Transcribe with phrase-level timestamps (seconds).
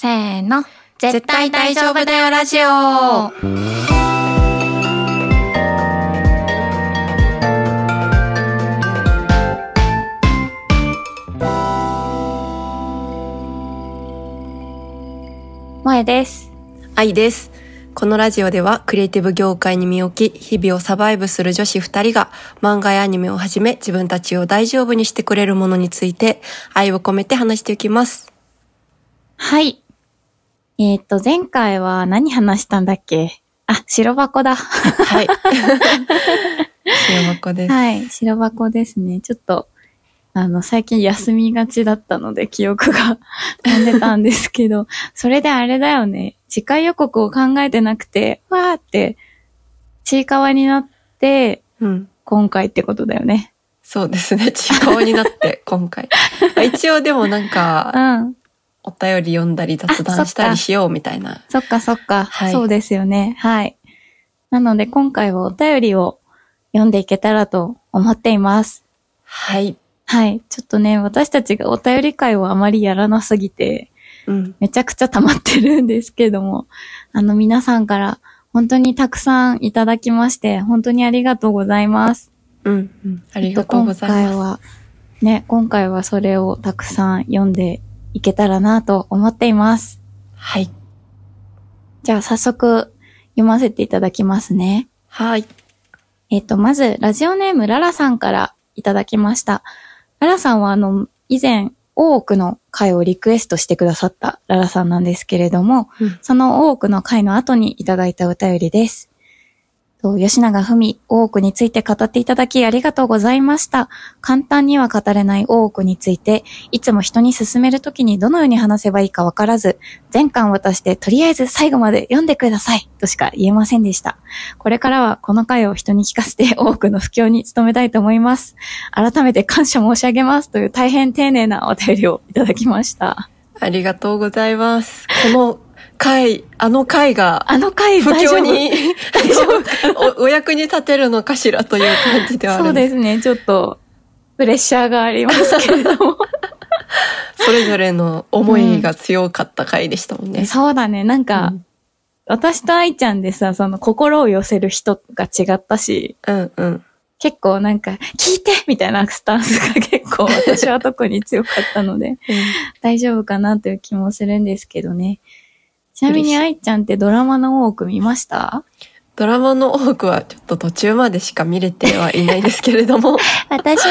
[0.00, 0.62] せーの。
[0.98, 3.32] 絶対大丈夫だよラジオ
[15.82, 16.52] 萌です。
[16.94, 17.50] 愛です。
[17.96, 22.30] このラジオではクリエイティブ業界に身を置き、日々をサバイブする女子二人が
[22.62, 26.40] 漫画やアニメをはじめ自分たちを大丈夫にしてくれるものについて
[26.72, 28.32] 愛を込めて話していきます。
[29.36, 29.82] はい。
[30.80, 33.40] えっ、と、前回は何話したんだっけ？
[33.66, 34.54] あ、白箱だ。
[34.54, 35.26] はい。
[36.86, 37.72] 白箱です。
[37.72, 39.20] はい、白箱ですね。
[39.20, 39.66] ちょっと、
[40.34, 43.18] あの、最近休みがちだったので記憶が
[43.64, 46.36] 飛んでたんですけど、それであれだよね。
[46.48, 49.16] 次回予告を考えてなくて、わーって、
[50.04, 50.86] ちいかわになっ
[51.18, 52.08] て、うん。
[52.24, 53.52] 今回ってことだよね。
[53.82, 54.52] そうですね。
[54.52, 56.08] ちいかわになって、今回。
[56.54, 58.34] まあ一応でもなんうか、ん。
[58.88, 61.44] お便り読んだり雑談したりしようみたいな。
[61.48, 63.36] そっかそっか、はいそうですよね。
[63.38, 63.76] はい。
[64.50, 66.18] なので今回はお便りを
[66.72, 68.84] 読んでいけたらと思っています。
[69.24, 69.76] はい。
[70.06, 70.40] はい。
[70.48, 73.90] ちょっとね、私たちがお便り会をあまりやらなすぎて、
[74.26, 74.54] うん。
[74.58, 76.66] めちゃくちゃ溜まってるんですけども、
[77.12, 78.18] あの皆さんから
[78.52, 82.32] 本当にたくさんいただきまして、本当にありがとうございます。
[82.64, 82.90] うん。
[83.04, 83.22] うん。
[83.34, 84.32] ありがとうございます。
[84.32, 84.60] 今回は、
[85.20, 87.80] ね、今回はそれをたくさん読んで
[88.14, 90.00] いけたらなと思っています。
[90.34, 90.70] はい。
[92.02, 92.92] じゃあ早速
[93.30, 94.88] 読ませていただきますね。
[95.06, 95.46] はい。
[96.30, 99.62] えっ、と、まず、ラジオネームララさんからいただきました。
[100.20, 101.70] ララさんは、あの、以前、
[102.00, 109.10] 大奥の回をリクエストしてくださったララさんなんですけれども、うんその大奥の回の後にいただいたお便りです。
[110.00, 113.88] と吉永文、大奥について語っていただきありがとうございました。
[114.20, 119.78] 簡単には語れない大奥について、いつも人に勧めるときにどのように話せばいいかわからず、
[120.10, 124.18] 全巻渡してとりあえず最後まで読んでくださいとしか言えませんでした。
[124.58, 128.54] これからはこの回を人に聞かせて 多くの布教に努めたいと思います。
[128.92, 133.28] 改めて感謝申し上げますという大変丁寧なお便りをいただきました。
[133.60, 135.06] ありがとうございます。
[135.32, 135.58] この
[135.98, 138.70] 回、あの回が、あの回不況に
[140.18, 142.94] お、お役に立てるのかしらという感じではあるそんです。
[142.94, 143.20] うですね。
[143.20, 143.78] ちょっと
[144.36, 146.16] プレッシャーがありますけれども。
[147.36, 150.46] それぞれの思いが強かった回でしたもんね。
[150.46, 151.04] そうだね。
[151.04, 151.64] なんか、うん
[152.28, 156.84] 私と愛ちゃんでさ、その心を寄せる人が違ったし、うんうん。
[157.18, 162.18] 結構なんか、聞いてみたいなスタンスが結構 私は特に強かったので、
[162.82, 165.20] 大丈夫かなという気もするんですけどね。
[165.98, 168.62] ちなみに愛ちゃんってドラマの多く見ました？
[169.16, 173.16] ドラマの多くはちょっと途中までしか見れてはいないですけれども、
[173.50, 173.90] 私も。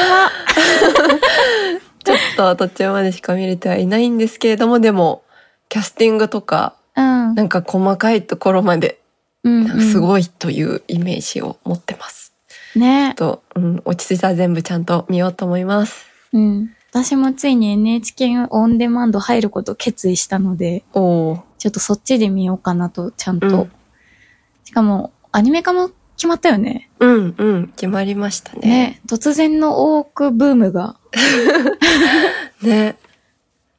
[2.02, 5.22] ちょっと途中までしか見れてはいないんですけれども、でも、
[5.68, 7.34] キャスティングとか、うん。
[7.34, 8.98] なんか細かいところまで、
[9.44, 9.92] うん、うん。
[9.92, 12.32] すごいというイメージを持ってます。
[12.74, 13.12] ね。
[13.18, 16.06] と、うん、落ち着いたら全部ちゃんと見ようと思います。
[16.32, 16.70] うん。
[16.90, 20.84] 私もついに NHK オンデマンド入ることを決意したので。
[21.58, 23.46] ちょっとそっちで見ようかなと、ちゃんと。
[23.46, 23.72] うん
[24.68, 26.90] しかも、アニメ化も決まったよね。
[27.00, 28.60] うん、うん、決まりましたね。
[28.68, 29.00] ね。
[29.08, 30.96] 突然の多くブームが。
[32.62, 32.96] ね。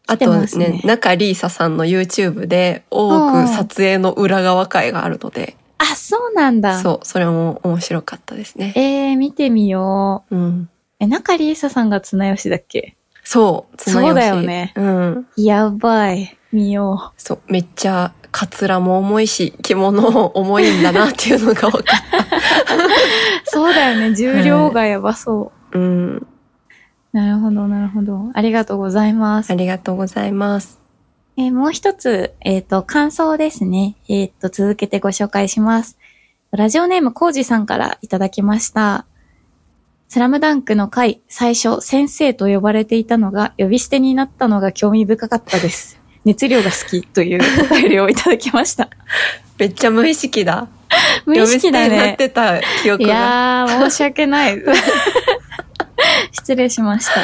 [0.08, 6.80] あとねね、中里依紗さんの YouTube で多く撮影の裏側会があるので、あ、そうなんだ。
[6.80, 8.74] そう、それも面白かったですね。
[8.76, 10.36] えー、見てみよう。
[10.36, 10.70] うん。
[11.00, 12.96] え、中里依紗さんが綱吉だっけ？
[13.24, 15.28] そう、綱吉そうだよねうん。
[15.36, 16.38] やばい。
[16.52, 21.84] 見よそう、めっちゃ、カツラも重いし、着物も重いんだなっていうのが分かっう。
[23.46, 24.16] そうだよね。
[24.16, 25.74] 重量がやばそう。
[25.74, 25.80] た。
[25.80, 26.28] うん。
[27.12, 28.30] なるほど、なるほど。
[28.34, 29.56] ありがとうございますあ。
[29.56, 30.80] りがとうございます。
[31.38, 33.96] えーもう一つ、えっ、と、感想ですね。
[34.10, 35.98] えっ、と、続けてご紹介します。
[36.52, 39.06] ラジオネームコウジさんからいただきました。
[40.12, 46.00] スラムダンクの回、最初、先生と呼ばれていたのが、呼び捨てになったのが興味深かったです。
[46.26, 47.40] 熱量が好きという
[47.72, 48.90] お便りをいただきました。
[49.60, 50.68] めっちゃ無意識だ。
[51.28, 52.16] 無意識だ呼び捨てになっね。
[52.18, 53.14] てた記憶いが。
[53.14, 54.60] やー、申し訳ない。
[56.34, 57.20] 失礼しました。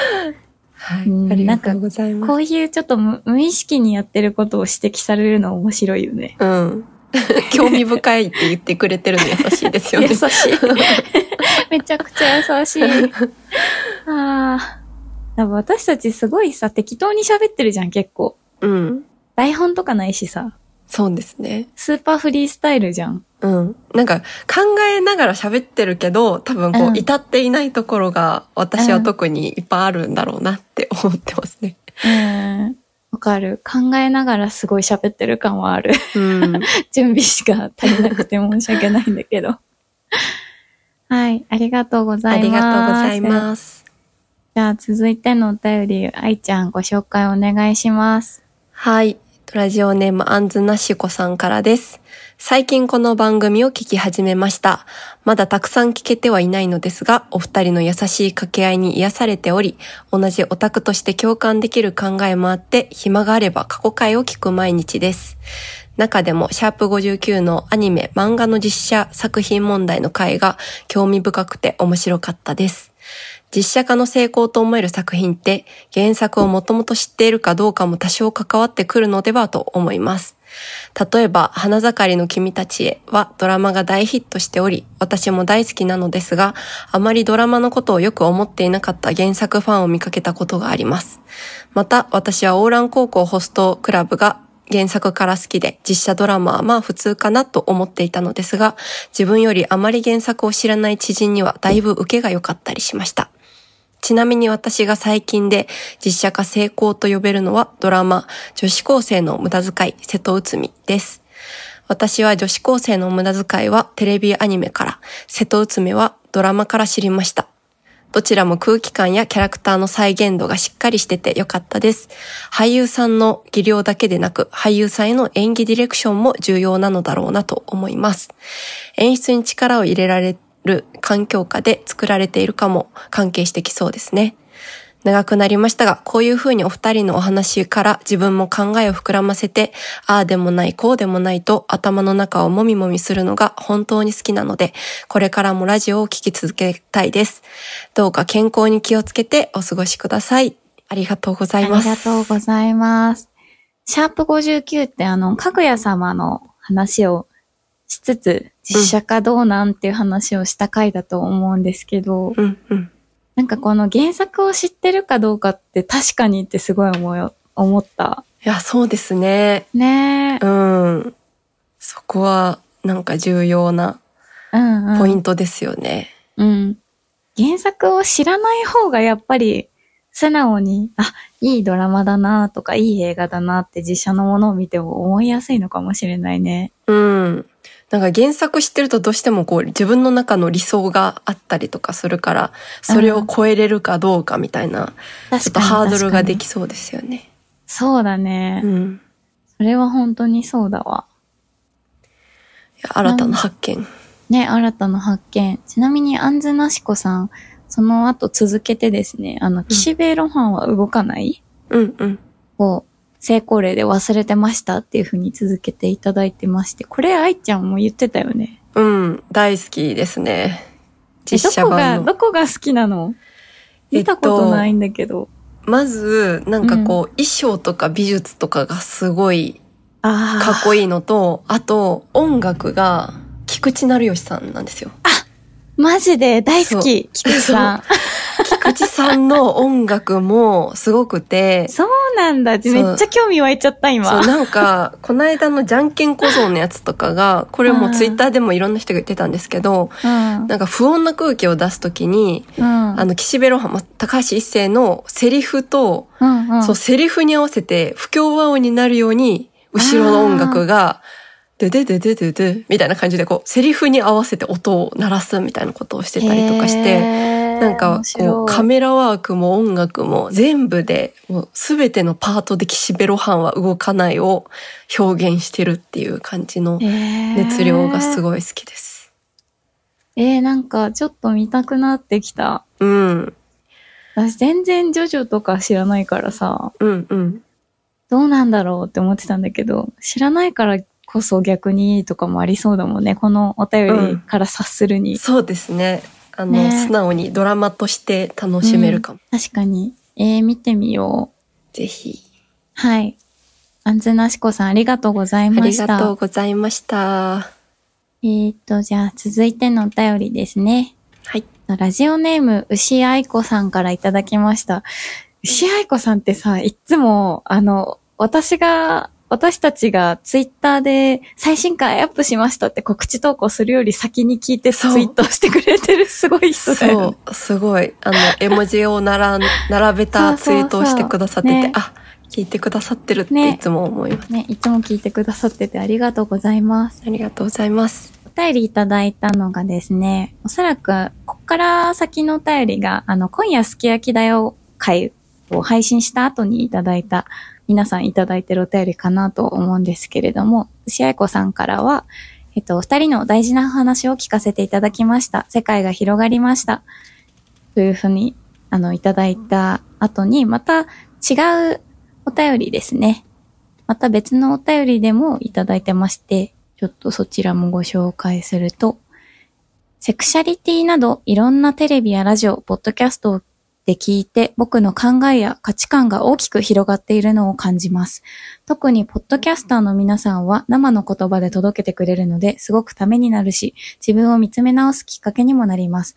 [0.76, 1.32] はいうん。
[1.32, 2.30] ありがとうございます。
[2.30, 6.36] こういうちょっと無無意識にやってることを指摘されるの面白いよね。
[6.40, 6.86] うん。
[7.54, 10.08] 興味深いって言ってくれてるの優しいですよね。
[10.12, 10.54] 優しい。
[11.72, 12.84] めちゃくちゃ優しい。
[12.84, 14.82] ああ。
[15.38, 18.38] 私たちすごいさ、適当に喋ってるじゃん、結構。
[18.62, 19.04] うん。
[19.36, 20.54] 台本とかないしさ。
[20.88, 21.68] そうですね。
[21.76, 23.26] スーパーフリースタイルじゃん。
[23.42, 23.76] うん。
[23.94, 31.76] なんか考えながら喋ってるけど、多分こうんう、至っていないところが私は特にいっぱいあるんだろうなって思ってますね。
[32.06, 32.85] うん。
[33.16, 33.62] わかる。
[33.64, 35.94] 考えながらすごい喋ってる感はある。
[36.16, 36.60] うん。
[36.92, 39.58] 準備しか足りなくて申し訳ないんだけど。
[41.08, 42.48] はい、ありがとうござあいます。
[42.48, 43.86] りがとうございます。
[44.54, 48.44] じゃあ続いてのお便り、愛ちゃんご紹介お願いします。
[48.72, 49.18] はい。
[49.54, 52.02] ラジオネームアンズナシコさんからです。
[52.38, 54.86] 最近この番組を聞き始めました。
[55.24, 59.78] まだたくさん聞けてはいないのですが、お二人の優しい掛け合いに癒されており、
[60.12, 65.38] 同じオタクとして共感できる考えもあって、暇があれば過去回を聞く毎日です。
[65.96, 70.58] 中でも、シャープ59のアニメ、漫画の実写作品問題の回が
[70.90, 72.92] 興味深くて面白かったです。
[73.56, 80.36] 実写化の成功と思える作品って原作をもともと知っているかどうかも多少関わってくるのではと思います。
[81.12, 86.56] 例えば、花盛りの君たちへはドラマが大ヒットしており、私も大好きなのですが、
[86.92, 91.20] あまりドラマのことをよく思っていなかった原作ファンを見かけたことがあります。
[91.74, 94.40] また、私はオーラン高校ホストクラブが
[94.72, 98.76] 原作から好きで、実写ドラマはまあ普通かなと思っていたのですが、
[99.10, 103.30] 自分よりあまり原作を知らない知人にはだいぶ受けが良かったりしました。
[104.06, 105.68] ちなみに私が最近で
[106.00, 111.24] 実写化成功と呼べるのはドラマ女子高生の無駄遣い瀬戸内海です。
[111.88, 117.48] 私は女子高生の無駄遣いはテレビアニメから、瀬戸内海はドラマから知りました。
[118.12, 122.10] どちらも空気感やキャラクターの再現度がしっかりしててよかったです。
[122.54, 128.30] 俳優さんの技量だけでなく、俳優さんへの演技ディレクションも重要なのだろうなと思います。
[128.98, 134.36] 演出に力を入れられる環境下で作られているかも関係してきそうですね。
[135.06, 139.72] 長くなりましたが、こういう風にお二人のお話から自分も考えを膨らませて、
[140.08, 144.74] ああでもない、こうでもないと頭の中をもみもみするのが本当に好きなので、
[145.08, 147.44] これからもラジオを聴き続けたいです。
[147.94, 150.58] どうか健康に気をつけてお過ごしください。
[150.90, 151.88] ありがとうございます。
[151.88, 153.30] ありがとうございます。
[153.86, 157.28] シャープ59ってあの、かぐや様の話を
[157.88, 162.92] しつつ、実写化どうなんっていう話をした回だと思うんですけど、うんうん。
[163.36, 168.24] なんかこの原作を知ってるかどうかって確かにってすごい思うよ思った。
[168.44, 169.68] いや、そうですね。
[169.74, 170.46] ねえ。
[170.46, 171.16] うん。
[171.80, 174.00] そこは、なんか重要な
[174.52, 175.00] うんうん。
[175.00, 176.10] ポイントですよね。
[176.38, 176.78] うん。
[177.38, 179.70] 原作を知らない方がやっぱり
[180.12, 186.72] 素直に、あ、いいドラマだなとかいい映画だなって実写のものを見ても思いやすいのかもしれないね。
[186.88, 187.46] うん。
[187.92, 192.52] なんか原作知ってるとどうしてもこう自分の中の理想があったりとかするから、
[192.82, 194.94] それを超えれるかどうかみたいな、
[195.32, 197.30] ちょっとハードルができそうですよね。
[197.68, 198.62] そうだね。
[198.64, 199.02] うん。
[199.58, 201.06] それは本当にそうだわ。
[202.90, 203.88] 新たな発見。
[204.30, 205.60] ね、新たな発見。
[205.68, 207.30] ちなみに、アンズナシコさん、
[207.70, 212.20] その後続けてですね、あの、岸辺露伴は動かない、うんうん。
[212.58, 212.84] を
[213.26, 218.62] 成功例で忘れてましたっていう風に続けていただいてまして、これ愛ちゃんも言ってたよね。
[218.76, 219.24] うん。
[219.32, 220.62] 大好きですね。
[220.62, 220.76] え
[221.26, 222.00] 実写どこが。
[222.02, 223.16] どこが好きなの？
[223.90, 225.28] 見たことないんだけど。
[225.64, 229.60] まず、なんかこう、衣装とか美術とかがすごい
[230.04, 230.46] ああ。
[230.46, 233.16] かっこいいのと、あと、音楽が、
[233.48, 234.92] 菊池成吉さんなんですよ。
[235.78, 237.84] マジで大好き、菊池さん。
[238.76, 241.88] 菊池さんの音楽もすごくて、そう
[242.18, 242.52] なんだ。
[242.52, 244.06] めっちゃ興味湧いちゃった、今。
[244.06, 250.10] そう、なんか、この間のじゃんけん小僧のやつとかが、これもツイッターでもいろんな人が言ってたんですけど、うん。
[250.10, 252.66] なんか不穏な空気を出すときに、うん。
[252.66, 256.64] あの、岸辺露伴、ま高橋一生のセリフと、うんうん。
[256.64, 261.02] そう、セリフに合わせて不協和音になるように、後ろの音楽が、
[261.58, 267.00] ドゥドゥドゥドゥドゥドゥみたいな感じで、こう、セリフに合わせて音を鳴らすみたいなことをしてたりとかして、
[267.60, 274.46] なんかこう、カメラワークも音楽も全部で、もうすべてのパートで岸辺露伴は動かないを
[275.00, 278.22] 表現してるっていう感じの熱量がすい。
[278.22, 279.14] ごい好きです。
[280.18, 282.66] えー、なんかちょっと見たくなってきた。
[282.80, 283.34] うん、
[284.16, 287.42] 私全然ジョジョとか知らないからさ、うん、うん。
[288.10, 290.78] どうなんだろうって思ってたんだけど、知らないから
[291.16, 293.16] こそ逆にいいとかもありそうだもんね。
[293.16, 295.18] このお便りから察するに。
[295.18, 296.04] そうですね。
[296.36, 299.20] あの、ね素直にドラマとして楽しめるかも。
[299.32, 299.94] 確かに。
[300.18, 301.32] えー、見てみよ
[301.74, 301.78] う。
[301.78, 302.20] ぜひ。
[302.74, 303.18] はい。
[303.86, 305.86] アンズナシコさんありがとうございあました。
[305.86, 307.50] りがとうございました。
[308.22, 310.96] えーっと、じゃあ続いてのお便りですね。
[311.28, 311.46] はい。
[311.68, 314.84] ラジオネーム、牛愛子さんからいただきました。
[315.44, 327.18] 牛愛子さんってさ、いっつも、あの、私が、私たちがツイッターで最新回アップしましたって告知投稿するより先に聞いてツイートしてくれてるすごい人だよね。
[327.26, 327.94] そう、すごい。
[328.04, 329.40] あの、絵文字をなら、
[329.70, 331.94] 並べたツイートをしてくださってて、そうそうそうねあ、
[332.30, 334.32] 聞いてくださってるってねいつも思います。
[334.32, 337.02] ね、いつも聞いてくださっててありがとうございます。
[337.06, 338.14] ありがとうございます。
[338.26, 345.14] お便りいただいたのがですね、おそらく、こっから先のお便りが、あの、今夜すき焼きだよ会
[345.50, 347.26] を配信した後にいただいた、
[347.68, 352.06] 皆さんいただいてるお便りかなと思うんですけれども、牛愛子さんからは、
[352.56, 355.46] えっと、お二人の大事な話を聞かせていただきました。
[355.50, 356.84] 世界が広がりました。
[357.74, 358.36] というふうに、
[358.70, 360.84] あの、いただいた後に、また違
[361.74, 361.82] う
[362.26, 363.26] お便りですね。
[363.88, 369.00] また別のお便りでもいただいてまして、ちょっとそちらもご紹介すると、
[370.00, 373.42] セクシャリティなどいろんなテレビやラジオ、ポッドキャストを
[373.86, 378.24] で聞いて僕の考えや価値観が大きく広がっているのを感じます。
[378.66, 383.76] 特にポッドキャスターの皆さんは生の言葉で届けてくれるのですごくためになるし、
[384.06, 386.16] 自分を見つめ直すきっかけにもなります。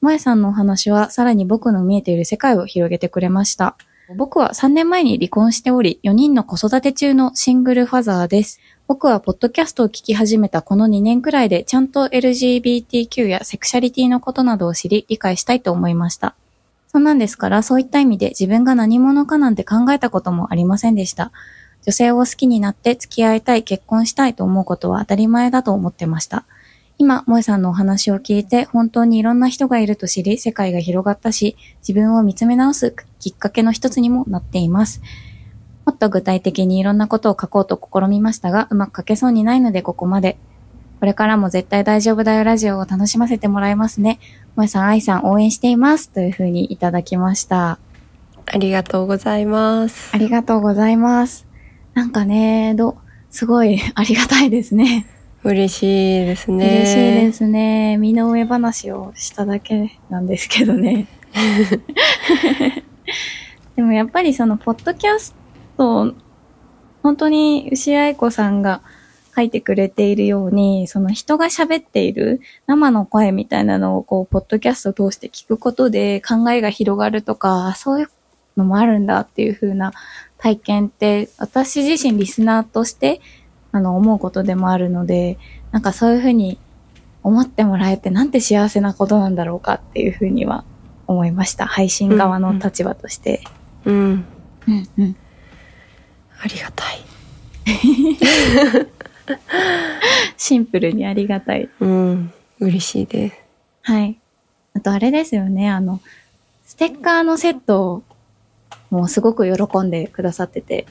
[0.00, 3.76] 萌さんのお話はさらに僕の見えている世界を広げてくれました。
[4.16, 8.60] 僕は3年前に離婚しており、4人の子育て中のシングルファザーです。
[8.86, 16.34] 僕はポッドキャストを聞き始めたこの2年くらいでちゃんと LGBTQ やセクシャリティのことなどを知り理解したいと思いました。
[16.94, 21.32] そんなんですからそういった意味で自分が何者かなんて考えたこともありませんでした。
[21.82, 26.44] 女性を好きになって付き合いたい、結婚したいと思うことは当たり前だと思ってました。
[26.96, 35.02] 今、萌さんのお話を聞いて本当にいろんな人がいると知り世界が広がったし、自分を見つめ直すきっかけの一つにもなっています。
[35.86, 40.38] もっと具体的にいろんなことを書こうと試みましたが、うまく書けそうにないのでここまで。
[41.00, 44.20] これからも絶対大丈夫だよラジオを楽しませてもらいますね。
[44.56, 46.10] 萌さん、愛さん応援しています。
[46.10, 47.80] というふうにいただきました。
[48.46, 50.18] ありがとうございますあ。
[50.18, 51.44] りがとうございます。
[51.94, 52.96] なんかね、ど、
[53.30, 55.06] すごい ありがたいですね。
[55.42, 55.86] 嬉しい
[56.24, 56.66] ですね。
[56.66, 57.96] 嬉しいですね。
[57.96, 61.08] 身の上話をしただけなんですけどね。
[63.74, 65.34] でもやっぱりその、ポッドキャス
[65.76, 66.14] ト、
[67.02, 68.82] 本当に牛愛子さんが
[69.34, 78.10] 書いてくれているように、その人が喋っている生の声みたいなのをこう、ポッドキャストを通して聞くことで考えが広がるとか、そういう
[78.56, 79.92] のもあるんだっていう風な
[80.38, 83.20] 体験って、私自身リスナーとして、
[83.72, 85.38] あの、思うことでもあるので、
[85.72, 86.58] なんかそういう風に
[87.24, 90.64] 思ってもらえてなんて幸せなことなんだろうかっていう風には
[91.06, 91.66] 思いました。
[91.66, 93.42] 配信側の立場として。
[93.84, 94.24] うん。
[94.68, 95.16] うんうん。
[96.40, 97.00] ありがたい。
[100.36, 101.68] シンプルにありがたい。
[101.80, 102.32] うん。
[102.60, 103.36] 嬉しいです。
[103.82, 104.18] はい。
[104.74, 106.00] あとあれですよね、あの、
[106.64, 108.02] ステッカーのセット
[108.90, 110.86] もすごく喜んでくださってて、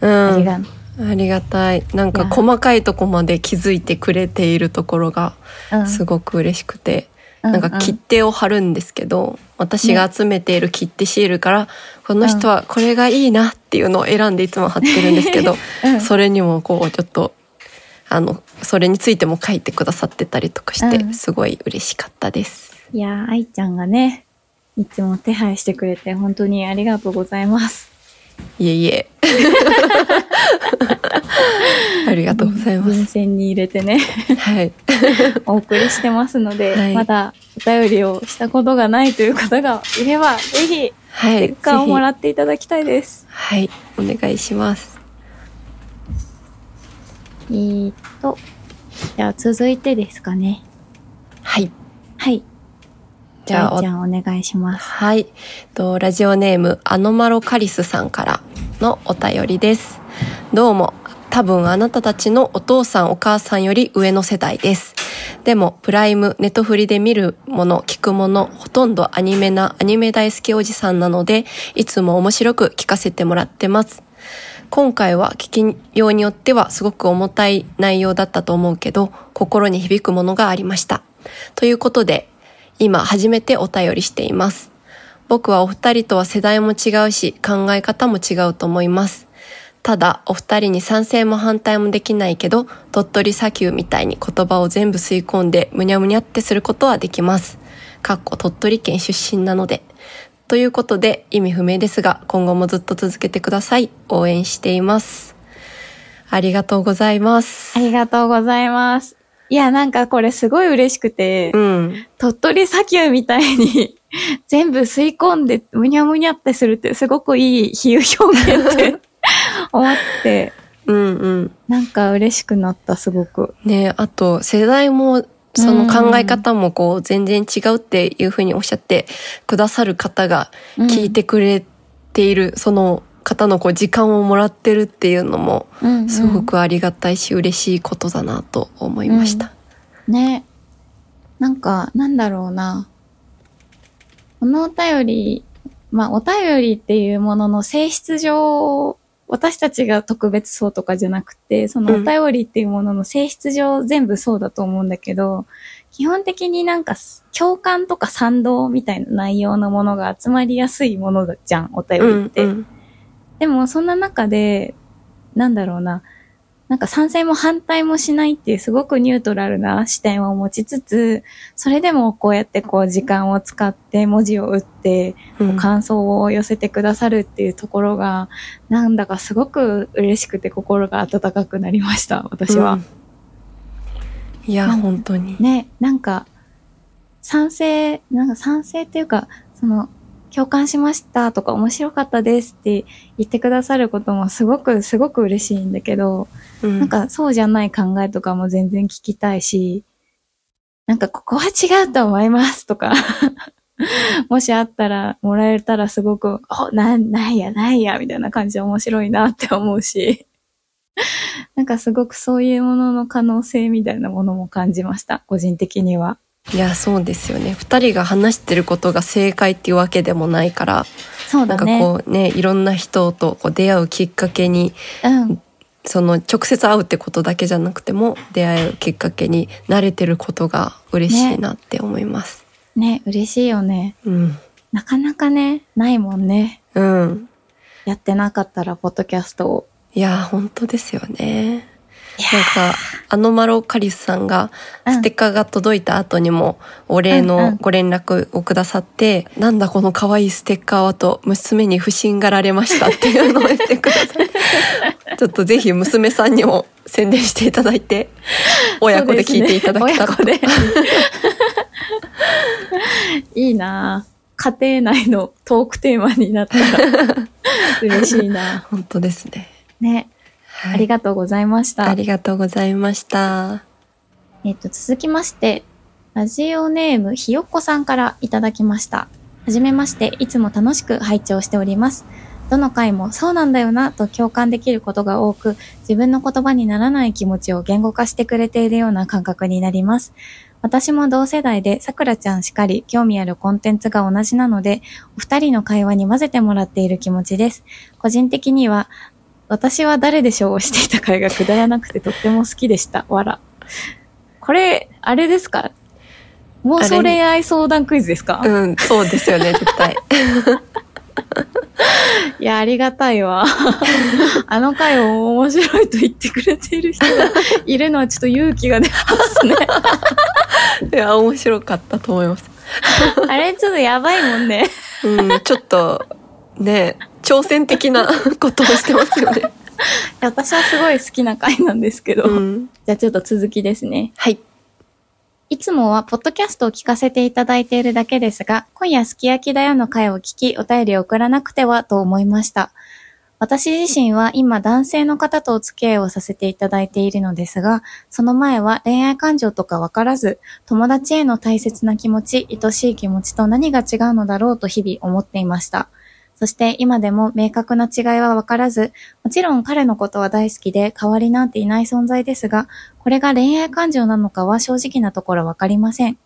[0.00, 0.34] うん。
[0.34, 0.60] ありが、
[1.10, 1.84] ありがたい。
[1.94, 5.34] なんか細かいとこまで気づいてくれているところが
[5.72, 7.08] うんすごく嬉しくて、
[7.42, 11.68] うなんか切手を貼るんですけど、私が集めている切手シールから、
[12.06, 17.34] この人はこれがいいなっていうのを選んでいつも貼ってるんですけど、 うんそれにもこうちょっと、
[18.14, 22.72] あの、それについても書いてくださってたりとかして、うんすごい嬉しかったです。
[22.92, 24.24] いやー、愛ちゃんがね、
[24.76, 27.90] いつも手配してくれて本当にありがとうございます。
[28.60, 29.08] いえいえ。
[32.06, 32.90] ありがとうございます。
[32.92, 33.98] 便箋に入れてね、
[34.38, 34.70] はい。
[35.46, 41.38] お送りしてますので、はいまだお便りをしたことがないという方がいれば、ぜひ、はい。
[41.38, 43.26] ステッカーをもらぜっていただきたいです。
[43.28, 43.68] ひはい。
[43.98, 44.93] お願いします。
[47.50, 48.38] えーっと、
[49.16, 50.62] じゃあ続いてですかね。
[51.42, 51.70] はい。
[52.16, 52.42] はい。
[53.46, 54.88] じゃあゃんお願いします。
[54.88, 55.26] はい。
[55.74, 58.40] と、ラジオネーム、アノマロカリスさんから
[58.80, 60.00] のお便りです。
[60.54, 60.94] どうも、
[61.28, 64.94] 多分あなたたちのお父さんお母さんより上の世代です。
[65.44, 74.02] でも、プライム、ネットフリで見るもの、聞くもの、ほとんどアニメな、アニメ大好きおじさんなので、いつも面白く聞かせてもらってます。
[74.70, 81.02] 今回は聞きようによってはすごく重たい内容だったと思うけど、心に響くものがありました。
[81.54, 82.28] ということで、
[82.78, 84.70] 今初めてお便りしています。
[85.28, 89.26] 僕はお二人とは世代も違うし、考え方も違うと思います。
[89.82, 97.58] ただ、お二人に賛成も反対もできないけど、鳥取砂丘みたいに言葉を全部吸い込んで、むにゃむにゃってすることはできます。
[98.02, 99.82] かっこ鳥取県出身なので。
[100.46, 103.90] ということで、意味不明ですが、今後もずっと続けてください。
[104.10, 105.34] 応援しています。
[106.28, 107.80] ありがとうございますあ。
[107.80, 109.16] りがとうございます。
[109.48, 112.06] いや、なんかこれすごい嬉しくて、うん。
[112.18, 113.96] 鳥取砂丘みたいに
[114.46, 118.96] 全部吸い込んでむにゃむにゃってするってすごくいい比喩表現って
[119.72, 120.52] 思って、
[120.86, 121.50] うんうん。
[121.68, 123.54] なんか嬉しくなった、すごく。
[123.64, 125.24] ねあと世代も
[125.54, 129.06] その考え方もこう全然違うっていうふうにおっしゃって
[129.46, 131.64] くださる方が聞いてくれ
[132.12, 139.52] ている、その方のこう時間をもらってるっていうのもうんうんすごくありがたいし嬉しいことだなと思いました。
[140.08, 140.44] ね。
[141.38, 142.88] なんか、なんだろうな。
[144.40, 145.44] このお便り、
[145.90, 155.46] まあ、お便りっていうものの性質上、私たちが特別そうとかじゃなくて、そのお便りっていうものの性質上全部そうだと思うんだけど、
[155.90, 156.94] 基本的になんか
[157.36, 162.44] 共感とか賛同みたいな内容のものが集まりやすいものじゃん、お便りって。
[162.44, 162.66] うん。
[163.38, 164.74] でもそんな中で、
[165.34, 166.02] なんだろうな、
[166.68, 171.22] なんか賛成も反対もしないっていうすごくニュートラルな視点を持ちつつ、
[171.56, 175.56] それでもこうやってこう時間を使って文字を打って、うん。
[175.56, 178.28] 感想を寄せてくださるっていうところが、
[178.68, 182.74] なんだかすごく嬉しくて心が温かくなりました、私は。
[182.74, 182.84] うん。
[184.46, 186.26] いや本当に、ね、なんか、
[187.22, 189.88] 賛成、なんか賛成っていうか、その、
[190.34, 192.84] 共感しましたとか面白かったですって
[193.18, 196.26] 言ってくださることもすごくすごく嬉しいんだけど、
[196.62, 199.84] うんなんかそうじゃない考えとかも全然聞きたいし、
[200.86, 202.92] なんかここは違うと思いますとか、
[204.28, 210.26] もしあったらもらえたらすごく、お、なん、ないや、ないや、みたいな感じで面白いなって思うし、
[211.54, 216.18] なんかすごくそういうものの可能性みたいなものも感じました、個人的には。
[216.52, 220.88] いやそうですよね二人が話してることが正解っていうわけでもないから、なんか
[221.26, 221.80] そうだね。
[221.80, 224.72] こうねいろんな人とこう出会うきっかけに
[225.02, 225.40] うん。
[225.86, 232.46] その直接会うってことだけじゃなくても出会うきっかけに慣れてることが嬉しいなって思います。
[232.74, 233.94] ね、嬉しいよね。
[234.04, 234.38] うん。
[234.72, 236.62] なかなかね、ないもんね。
[236.74, 237.28] うん。
[237.84, 239.68] やってなかったら、ポッドキャストを。
[239.94, 241.68] いや本当ですよね。
[242.32, 242.78] なんか
[243.08, 244.50] アノマロカリスさんが
[244.86, 244.94] うん。
[244.94, 247.26] ステッカーが届いた後にもお礼うんうん。
[247.26, 254.30] のご連絡をくださって、なんだこの可愛いステッカーはと娘に不審がられましたっていうのを言ってくださって
[255.16, 258.10] ちょっとぜひ娘さんにも宣伝していただいて
[258.80, 260.16] 親子で聞いていただけたら。
[260.18, 260.40] ね。
[263.34, 264.06] いいな。
[264.10, 267.28] ぁ家庭内のトークテーマになったら
[267.82, 268.66] 嬉しいな。
[268.70, 269.48] 本当ですね。
[269.80, 270.08] ね、
[270.56, 271.90] はいありがとうございました。
[271.90, 273.64] ありがとうございました。
[274.44, 275.64] えっと、続きまして、
[276.14, 279.08] ラジオネームひよっこさんからいただきました。
[279.46, 282.04] はじめまして、いつも楽しく拝聴しております。
[282.50, 290.14] どの回もそうなんだよなと共感できることが多く、自分の言葉にならない気持ちを言語化してくれているような感覚になります。
[290.62, 294.82] 私も同世代でさくらちゃんしかり興味あるコンテンツが同じなので、
[295.16, 297.64] お二人の会話に混ぜてもらっている気持ちです。
[297.98, 298.88] 個人的には、
[299.48, 303.04] 私は誰でしょうをしていた回がくだらなくてとっても好きでした。
[303.08, 303.38] わら。
[304.40, 305.70] これ、あれですか？
[306.64, 309.94] 妄想恋愛相談クイズですか、うん、そうですよね、絶対。
[312.40, 313.44] いや、ありがたいわ。
[314.46, 317.30] あの回を面白いと言ってくれている人が
[317.66, 319.56] いるのはちょっと勇気が出ますね。
[320.92, 322.50] いや、面白かったと思います。
[323.28, 324.66] あれちょっとやばいもんね。
[325.04, 326.06] うん、ちょっと、
[326.56, 328.06] ね、挑戦的な
[328.38, 329.42] ことをしてますよね。
[330.20, 332.24] 私はすごい好きな回なんですけど。
[332.24, 332.70] うん。
[332.86, 334.12] じゃあちょっと続きですね。
[334.16, 334.38] はい。
[335.50, 342.72] いつもはポッドキャストを聞かせていただいているだけですが、今夜すき焼きだよの回を聞き、お便りを送らなくてはと思いました。
[343.38, 355.88] 私自身は今男性の方とお付き合いをさせていただいているのですが、その前は恋愛感情とかわからず、友達への大切な気持ち、愛しい気持ちと何が違うのだろうと日々思っていました。
[356.36, 358.92] そして今でも明確な違いはわからず、
[359.22, 362.68] もちろん彼のことは大好きで変わりなんていない存在ですが、
[362.98, 366.18] これが恋愛感情なのかは正直なところわかりません。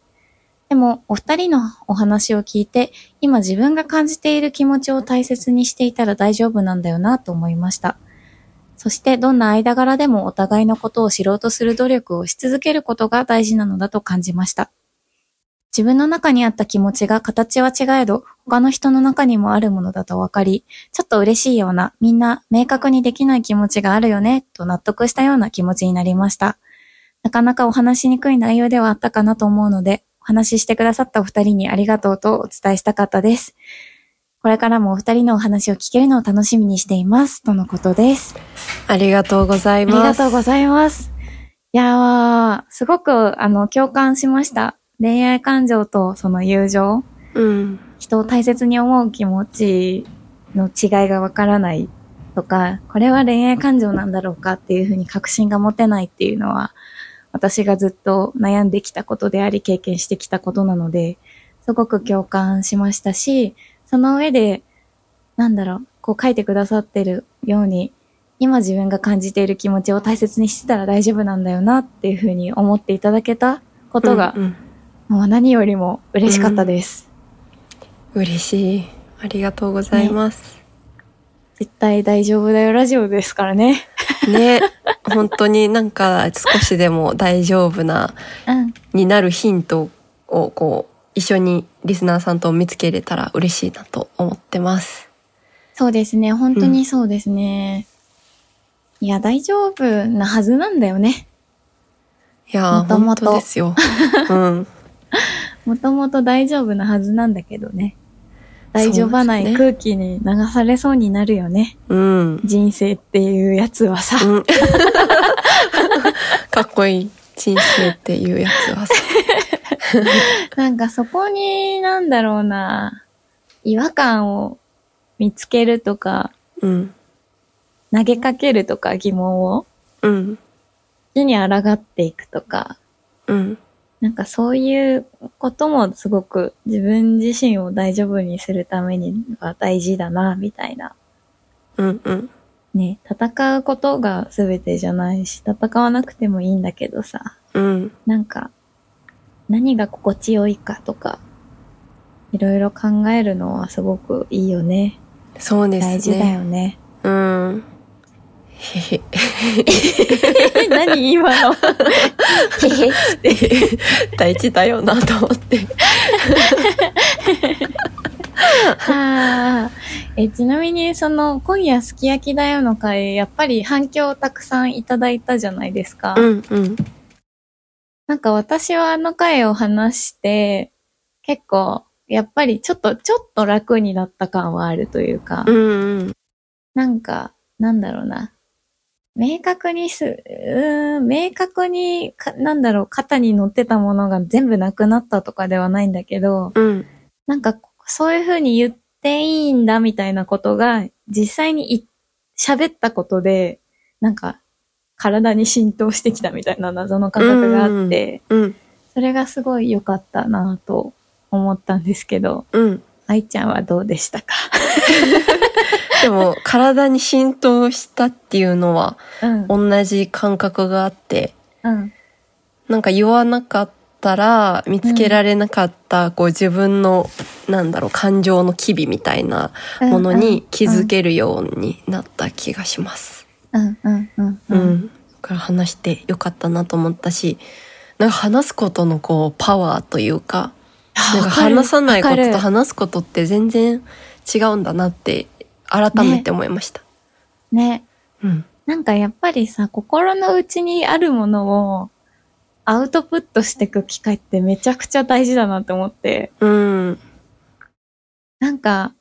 [0.68, 2.92] でも、お二人のお話を聞いて、
[3.22, 7.96] 今自分が感じている気持ちを大切にしていたら大丈夫なんだよなと思いました。
[8.76, 14.70] そして、どんな間柄でもお互いのことを知ろうとする努力をし続けることが大事なのだと感じました。
[15.76, 26.56] 自分の中にあった気持ちが形は違えど、他の人の中にもあるものだと分かり、ちょっと嬉しいような、みんな明確にできない気持ちがあるよね、と納得したような気持ちになりました。
[27.22, 33.54] なかなかお話しにくい内容ではあったかなと思うので、お話ししてくださったお二人にありがとうとお伝えしたかったです。
[34.40, 37.42] これからもお二人のお話を聞けるのを楽しみにしています。
[37.42, 38.34] とのことです。
[38.86, 40.18] ありがとうございあります。
[40.18, 41.12] がとうございます。
[41.72, 44.78] いやー、すごく、あの、共感しました。
[45.00, 47.02] 恋愛感情とその友情、
[47.34, 47.80] うん。
[48.08, 50.06] 人を大切に思う気持ち
[50.54, 51.90] の違いがわからない
[52.34, 56.72] とか、これは恋愛感情なんだろうかっていうふうに確信が持てないっていうのは、
[57.32, 61.18] 私がずっと悩んできたことであり、経験してきたことなので、
[61.60, 64.62] すごく共感しましたし、その上で、
[65.36, 67.92] なんだろう、こう書いてくださってるように、
[68.38, 74.56] 今自分が感じている気持ちを大切にしてたら大丈夫なんだよなっていうふうに思っていただけたことが、うんうん
[75.08, 77.07] もう何よりも嬉しかったです。
[78.14, 78.84] 嬉しい。
[79.20, 80.58] ありがとうございます。
[81.56, 83.82] 絶対大丈夫だよラジオですからね。
[84.28, 84.60] ね、
[85.04, 88.14] 本当になんか少しでも大丈夫な、
[88.46, 88.74] うん。
[88.92, 89.90] になるヒント
[90.28, 95.08] をこう、一緒にリスナーさんと見つけれたら嬉しいなと思ってます。
[95.74, 96.32] そうですね。
[96.32, 97.86] 本当にそうですね。
[99.00, 101.28] いや、大丈夫なはずなんだよね。
[102.52, 103.74] いやー、もともと本当ですよ。
[104.30, 104.66] うん。
[105.68, 107.94] もともと大丈夫なはずなんだけどね。
[108.72, 111.76] 大丈夫ない空気に流されそうになるよね。
[111.90, 112.40] うん。
[112.42, 114.16] 人生っていうやつはさ。
[114.26, 114.44] うん
[116.50, 118.94] かっこいい人生っていうやつはさ。
[120.56, 123.04] なんかそこに、なんだろうな、
[123.62, 124.56] 違和感を
[125.18, 126.94] 見つけるとか、うん。
[127.92, 129.66] 投げかけるとか疑問を、
[130.00, 130.38] うん。
[131.12, 132.78] 手に抗っていくとか、
[133.26, 133.58] うん。
[134.00, 135.06] なんかそういう
[135.38, 140.94] こともすごく自分自身を大丈夫にするためには大事だな、みたいな。
[141.76, 142.00] うん。
[142.04, 142.30] うん。
[142.74, 147.92] ね、戦うことが全てじゃないし、戦わなくてもいいんだけどさ、うん。
[148.06, 148.50] なんか、
[149.48, 151.18] 何が心地よいかとか、
[152.32, 154.98] いろいろ考えるのはすごくいいよね。
[155.38, 155.94] そうですね。
[155.94, 156.78] 大事だよね。
[157.02, 157.62] うん。
[158.58, 159.00] へへ。
[160.56, 161.52] え、何今の？
[161.52, 162.92] へへっ
[163.22, 163.34] て。
[164.16, 165.60] 大事だよなと思って。
[168.88, 169.70] あ
[170.16, 176.14] ーえちなみに、その、今夜すき焼きだよの回、やっぱり反響をたくさんいただいたじゃないですか。
[176.18, 176.76] うんうん。
[178.08, 180.72] なんか私はあの回を話して、
[181.22, 186.12] 結構、やっぱりちょっと、ちょっと楽になった感はあるというか、うんうん。
[186.74, 188.32] なんか、なんだろうな。
[189.18, 196.86] 明確にす、うーん、明確にか、なんだろう、肩に乗ってたものが全部なくなったとかではないんだけど、うん。
[197.26, 201.88] なんか、そういう風に言っていいんだみたいなことが、実際にい
[202.38, 203.58] 喋ったことで、
[204.00, 204.40] なんか、
[204.96, 208.54] 体に浸透してきたみたいな謎の感覚があって、うん。
[208.94, 210.92] それがすごい良かったなぁと
[211.32, 212.82] 思ったんですけど、うん。
[213.08, 214.34] 愛ちゃんはどうでしたか？
[216.02, 219.70] でも、体に浸透したっていうのは、うん。
[219.70, 221.92] 同じ感覚があって、うん。
[222.68, 227.08] なんか言わなかったら、見つけられなかった、こう自分の、
[227.48, 233.26] なんだろう、感情の機微みたいなものに気づけるようになった気がします。
[233.52, 234.56] うんうんうんう。
[234.56, 234.86] ん。
[234.86, 234.90] だ
[235.22, 237.38] から話してよかったなと思ったし、
[237.98, 240.52] なんか話すことのこう、パワーというか、
[241.14, 243.82] なんか話さないことと話すことって全然
[244.32, 245.26] 違うんだなって
[245.68, 246.82] 改めて思いました。
[247.52, 247.84] ね。
[248.22, 248.44] うん。
[248.66, 251.90] なんかやっぱりさ、心の内にあるものを
[252.64, 256.98] アウトプットしていく機会ってめちゃくちゃ大事だなって思って、うん。
[258.40, 258.94] なんか、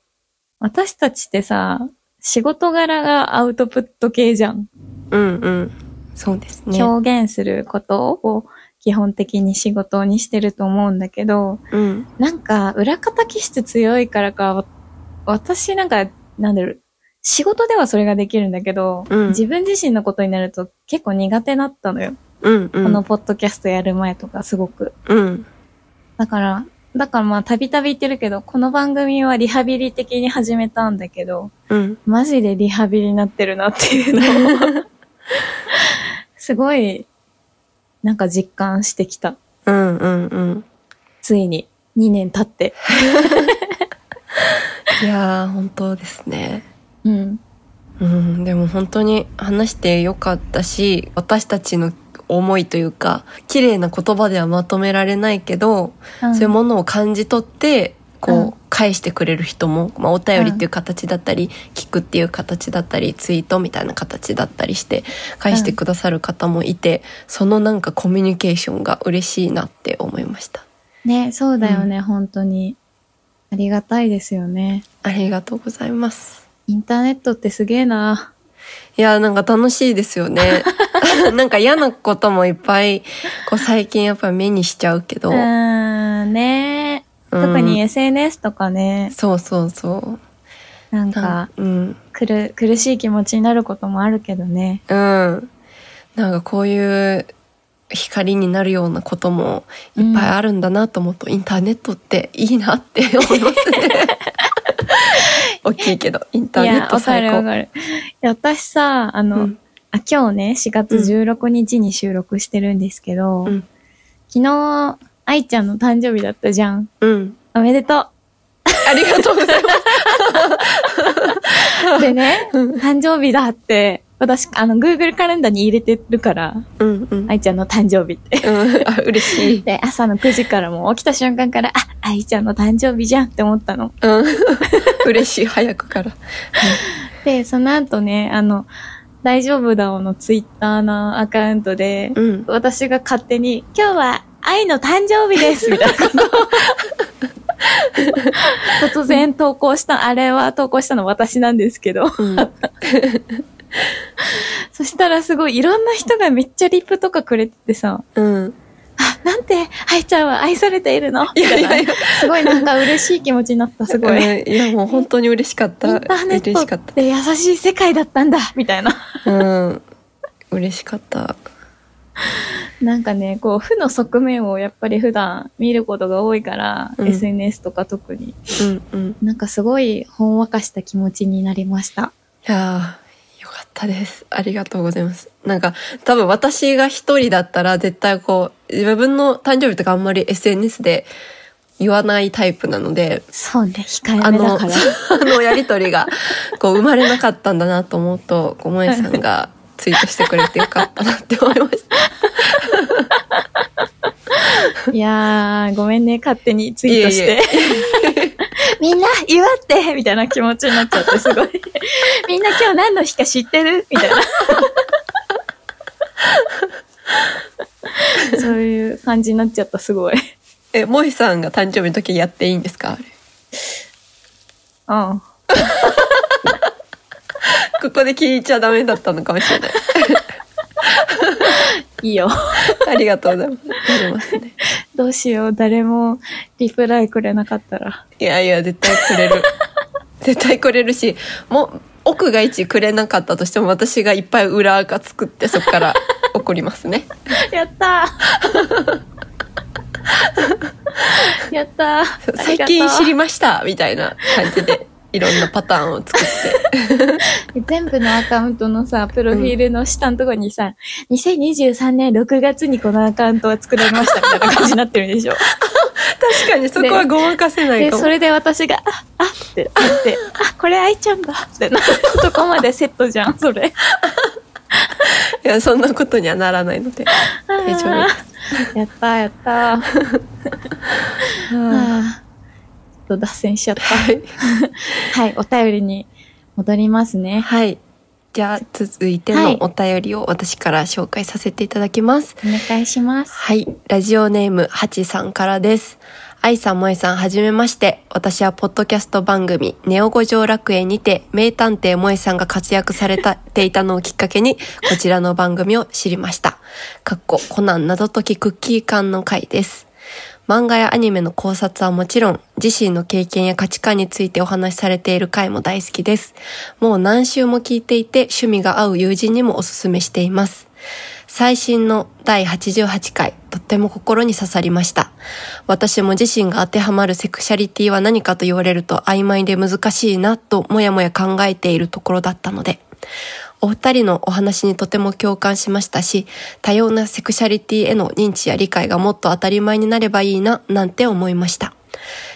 [0.60, 4.67] 私たちってさ、仕事柄がアウトプット系じゃん。
[5.12, 5.71] うんうん。
[6.15, 6.82] そうですね。
[6.82, 8.45] 表現することを
[8.80, 12.08] 基本的に仕事にしてると思うんだけど、うん。
[12.17, 14.65] なんか裏方気質強いからか、わ
[15.25, 16.82] 私なんか、なんだろう、
[17.21, 22.13] 仕事ではそれができるんだけど、うん自分自身のことになると結構苦手だったのよ。
[22.41, 22.69] うんうん。
[22.69, 24.93] このポッドキャストやる前とかすごく。
[25.08, 25.45] うん。
[26.17, 31.97] だから、だからまあたびたび言ってるけど、この番組はリハビリ的に始めたんだけど、うん。
[32.06, 34.86] マジでリハビリになってるなっていうのを、
[36.38, 37.06] すごい、
[38.04, 39.36] なんか実感してきた。
[39.65, 40.63] うんうんうん。
[41.21, 42.73] ついに、2年経って。
[45.04, 46.63] いやー、本当ですね。
[47.04, 47.39] うん。
[48.00, 51.91] うん、でも本当に話してよかったし、私たちの
[52.28, 65.04] 思いというか、綺麗な言葉ではまとめられないけど、うんそういうものを感じ取って、こう、うん返してくれる人も、まあ、お便りっていう形だったり、聞くっていう形だったり、ツイートみたいな形だったりして、
[65.39, 70.63] 返してくださる方もいて、そのなんかコミュニケーションが嬉しいなって思いました。
[71.06, 72.76] ね、そうだよね、本当に。
[73.51, 74.83] ありがたいですよね。
[75.03, 76.47] ありがとうございます。
[76.67, 78.33] インターネットってすげえな。
[78.97, 80.63] いや、なんか楽しいですよね。
[81.33, 83.01] なんか嫌なこともいっぱい、
[83.49, 85.29] こう最近やっぱり目にしちゃうけど。
[85.29, 90.19] うーん、ねうん特に SNS とかね、そうそうそ
[90.91, 90.95] う。
[90.95, 91.95] なんか、うん。
[92.13, 94.81] くる、苦しい気持ちになることもあるけどね。
[94.88, 95.49] うん。
[96.15, 97.27] なんかこういう
[97.89, 99.63] 光になるようなことも
[99.95, 103.89] いっぱいあるんだなと思うと、インターネットっていいなって 思いますね。
[105.63, 107.28] 大きいけど、インターネットわか最高。
[107.30, 107.69] るわかる。
[107.73, 107.78] い
[108.21, 109.58] や私さ、あの、うん
[109.91, 113.63] あ、今日ね、4月16日に収録してるんですけど、うん。
[114.28, 116.89] 昨日、愛ちゃんの誕生日だったじゃん。
[117.00, 117.38] うん。
[117.54, 118.12] おめでとあ
[118.93, 119.78] りがとうございます。
[121.97, 122.00] う。
[122.04, 127.30] でね、誕生日だって、私、あの、Google カレンダーに入れてるから、うんうん。
[127.30, 128.47] 愛ちゃんの誕生日って。
[128.47, 129.62] うん、あ嬉しい。
[129.63, 133.91] で、朝の9時からもう起きた瞬間から、あ、愛ちゃんの誕生日じゃんって思ったの。
[134.01, 134.25] うん。
[135.06, 136.12] 嬉しい、早くから。
[137.25, 138.65] で、その後ね、あの、
[139.21, 142.43] 大丈夫だおのツイッターのアカウントで、うん。
[142.47, 146.30] 私が勝手に、今日は愛の誕生日ですみたいなことを
[148.89, 152.36] 突然投稿した、あれは投稿したの私なんですけど、うん。
[154.77, 158.53] そしたらすごいいろんな人がめっちゃリップとかくれててさ、うん。
[158.95, 159.55] あ、なんて
[159.91, 161.25] 愛ちゃんは愛されているの？
[161.35, 161.69] みたいな。
[161.69, 164.43] いやいやすごいなんか嬉しい気持ちになった、すごい。
[164.43, 165.99] いや、もう本当に嬉しかった。
[165.99, 168.91] ターネッ嬉しかっトって優しい世界だったんだみたいな。
[169.23, 169.31] た。
[169.31, 169.81] うん。
[170.51, 171.35] 嬉しかった。
[172.79, 178.35] なんかね、こう、負の側面をやっぱり普段見ることが多いから、うん SNS とか特に。
[178.61, 179.15] うんうん。
[179.21, 182.11] いなんかすごいほんわかした気持ちになりました。
[182.45, 183.07] やー、よか
[183.77, 184.25] ったです。
[184.31, 185.29] ありがとうございます。
[185.45, 191.05] なんか、多分私が一人だったら絶対こう、自分の誕生日とかあんまり SNS で
[191.79, 194.73] 言わないタイプなので、そうね、控あの、えめだから。
[195.11, 196.07] あのやりとりが、
[196.59, 201.95] こう、生まれなかったんだなと思うと、こう、萌えさんがツイートしてくれてよかったなって思いました。
[204.91, 207.25] いやー、ごめんね、勝手にツイートして。
[207.25, 208.16] いえい
[208.79, 211.49] みんな、祝ってみたいな気持ちになっちゃって、すごい。
[212.27, 213.85] みんな今日何の日か知ってる？
[213.89, 214.15] みたいな。
[218.39, 220.15] そういう感じになっちゃった、すごい。
[220.73, 222.91] え、萌えさんが誕生日の時やっていいんですか？
[222.93, 223.03] あれ。
[224.87, 225.21] うん。
[227.81, 229.71] ここで聞いちゃダメだったのかもしれない。
[232.03, 232.29] いいよ。
[232.87, 233.67] ありがとうございます。
[234.01, 234.53] やりますね。
[234.97, 236.19] どうしよう、誰も
[236.57, 238.05] リプライくれなかったら。
[238.17, 239.43] いやいや、絶対くれる。
[240.21, 241.15] 絶対くれるし、
[241.49, 245.93] もう、奥が一くれなかったとしても私がいっぱい裏垢作ってそこから
[246.33, 247.05] 怒りますね。
[247.51, 256.24] やったー やったー最近知りまましたみたいな感じでいろんなパターンを作っ
[257.54, 257.62] て。
[257.67, 260.74] 全部のアカウントのさ、プロフィールの下のところにさ、
[261.10, 265.34] 2023年6月にこのアカウントが作られましたみたいな感じになってるでしょ。
[266.20, 268.04] 確かにそこはごまかせないで、かも。
[268.04, 271.84] それで私が、あ、あってなって、あ、これ愛ちゃんだってなる
[272.22, 273.74] とこまでセットじゃん、それ。
[275.43, 277.06] いや、そんなことにはならないので。
[277.48, 282.26] 大丈夫やったーやったー。
[283.08, 283.82] と脱線しちゃった。
[283.82, 284.22] はい。
[285.13, 286.08] はい、お便りに
[286.56, 287.41] 戻りますね。
[287.41, 287.78] はい。
[288.34, 292.36] じゃあ、続いてはいのお便りを私から紹介させていただきます。
[292.46, 293.34] お願いします。
[293.34, 293.67] はい。
[293.88, 295.98] ラジオネーム、はちさんからです。
[296.41, 298.04] 愛さん、萌えさん、はじめまして。
[298.10, 306.60] 私はポッドキャスト番組、ネオ五条楽園にて、名探偵萌えさんが活躍されたていたのをきっかけに、こちらの番組を知りました。
[307.04, 309.87] かっこ、コナン謎解きクッキー缶の回です。
[310.47, 316.33] 漫画やアニメの考察はもちろん、自身の経験や価値観についてお話しされている回も大好きです。
[316.79, 320.67] もう何週も聞いていて、趣味が合う友人にもおすすめしています。
[321.27, 325.12] 最新の第88回、とっても心に刺さりました。
[325.67, 332.79] 私も自身が当てはまるセクシャリティは何かと言われると曖昧で難しいなともやもや考えているところだったので、
[333.62, 336.28] お二人のお話にとても共感しましたし、
[336.62, 341.74] 多様なセクシャリティへの認知や理解がもっと当たり前になればいいな、なんて思いました。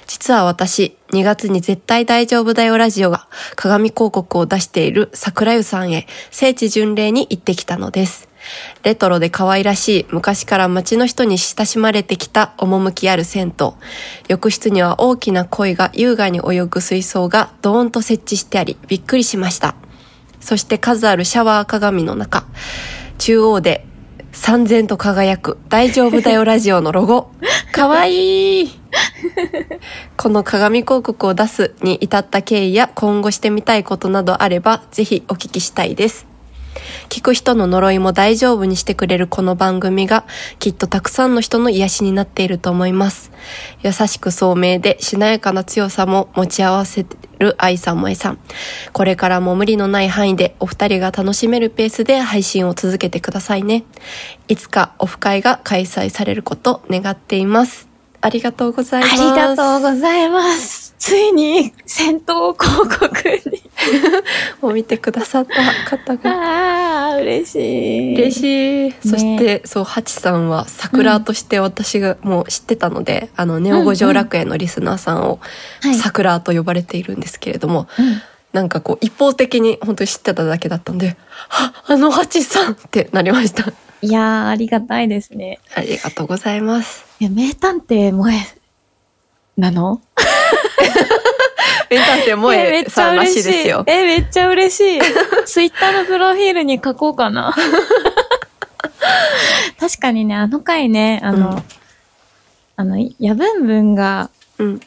[0.08, 8.28] 実は私、2月に絶対大丈夫だよラジオが鏡広告を出している桜湯さんへ聖地巡礼に行ってきたのです。
[8.84, 13.72] レトロで可愛らしい昔から街の人に親しまれてきた趣ある銭湯。
[14.28, 19.76] 浴室には大きな鯉が優雅に泳ぐ水槽がドーンと設置してありびっくりしました。
[20.42, 22.46] そして数あるシャワー鏡の中、
[23.18, 23.86] 中央で
[24.34, 27.32] 三千と輝く大丈夫だよラジオのロゴ。
[27.72, 28.80] かわいい
[30.18, 36.31] この鏡広告を出すに至った経緯や今後してみたいことなどあればぜひお聞きしたいです。
[37.10, 40.26] 聞く人の呪いも大丈夫にしてくれるこの番組が
[40.60, 43.32] きっとたくさんの人の癒しになっていると思います。
[43.84, 47.06] 優しく聡明でしなやかな強さも持ち合わせ
[47.40, 48.40] る愛さん萌えさん。
[48.94, 53.84] これからも無理のない範囲でお二人が楽しめるペースで配信を続けてくださいね。
[54.48, 57.90] いつかオフ会が開催されること願っています。
[58.22, 59.14] ありがとうございます。
[59.14, 60.81] ありがとうございます。
[61.02, 63.72] ついに戦闘広告に。
[64.62, 66.30] を見てくださった方が。
[66.30, 67.56] ああ、嬉し
[68.12, 68.14] い。
[68.14, 68.94] 嬉しい。
[69.10, 75.40] そして、そう、ハチさんは桜として私がもう知ってたので、あの、ネオ五条楽園のリスナーさんを
[75.82, 75.96] はい。
[75.96, 78.22] 桜と呼ばれているんですけれども、うん
[78.54, 81.16] なんかこう一方的に本当に知ってただけだったんで、
[81.50, 83.72] あ、あのハチさんってなりました。
[84.02, 85.60] いやー、ありがたいですね。
[85.74, 87.06] ありがとうございます。
[87.22, 88.61] いや、名探偵萌え、
[89.58, 90.02] なの？
[91.90, 93.52] エンターテイ萌えめっちゃえさんらしい嬉しい。
[93.52, 93.84] ですよ。
[93.86, 95.02] え、めっちゃ嬉しい。
[95.46, 97.54] ツイッターのプロフィールに書こうかな。
[99.80, 101.64] 確かにね、あの回ね、あの、うん
[102.78, 104.80] あの、やぶんぶんがうん。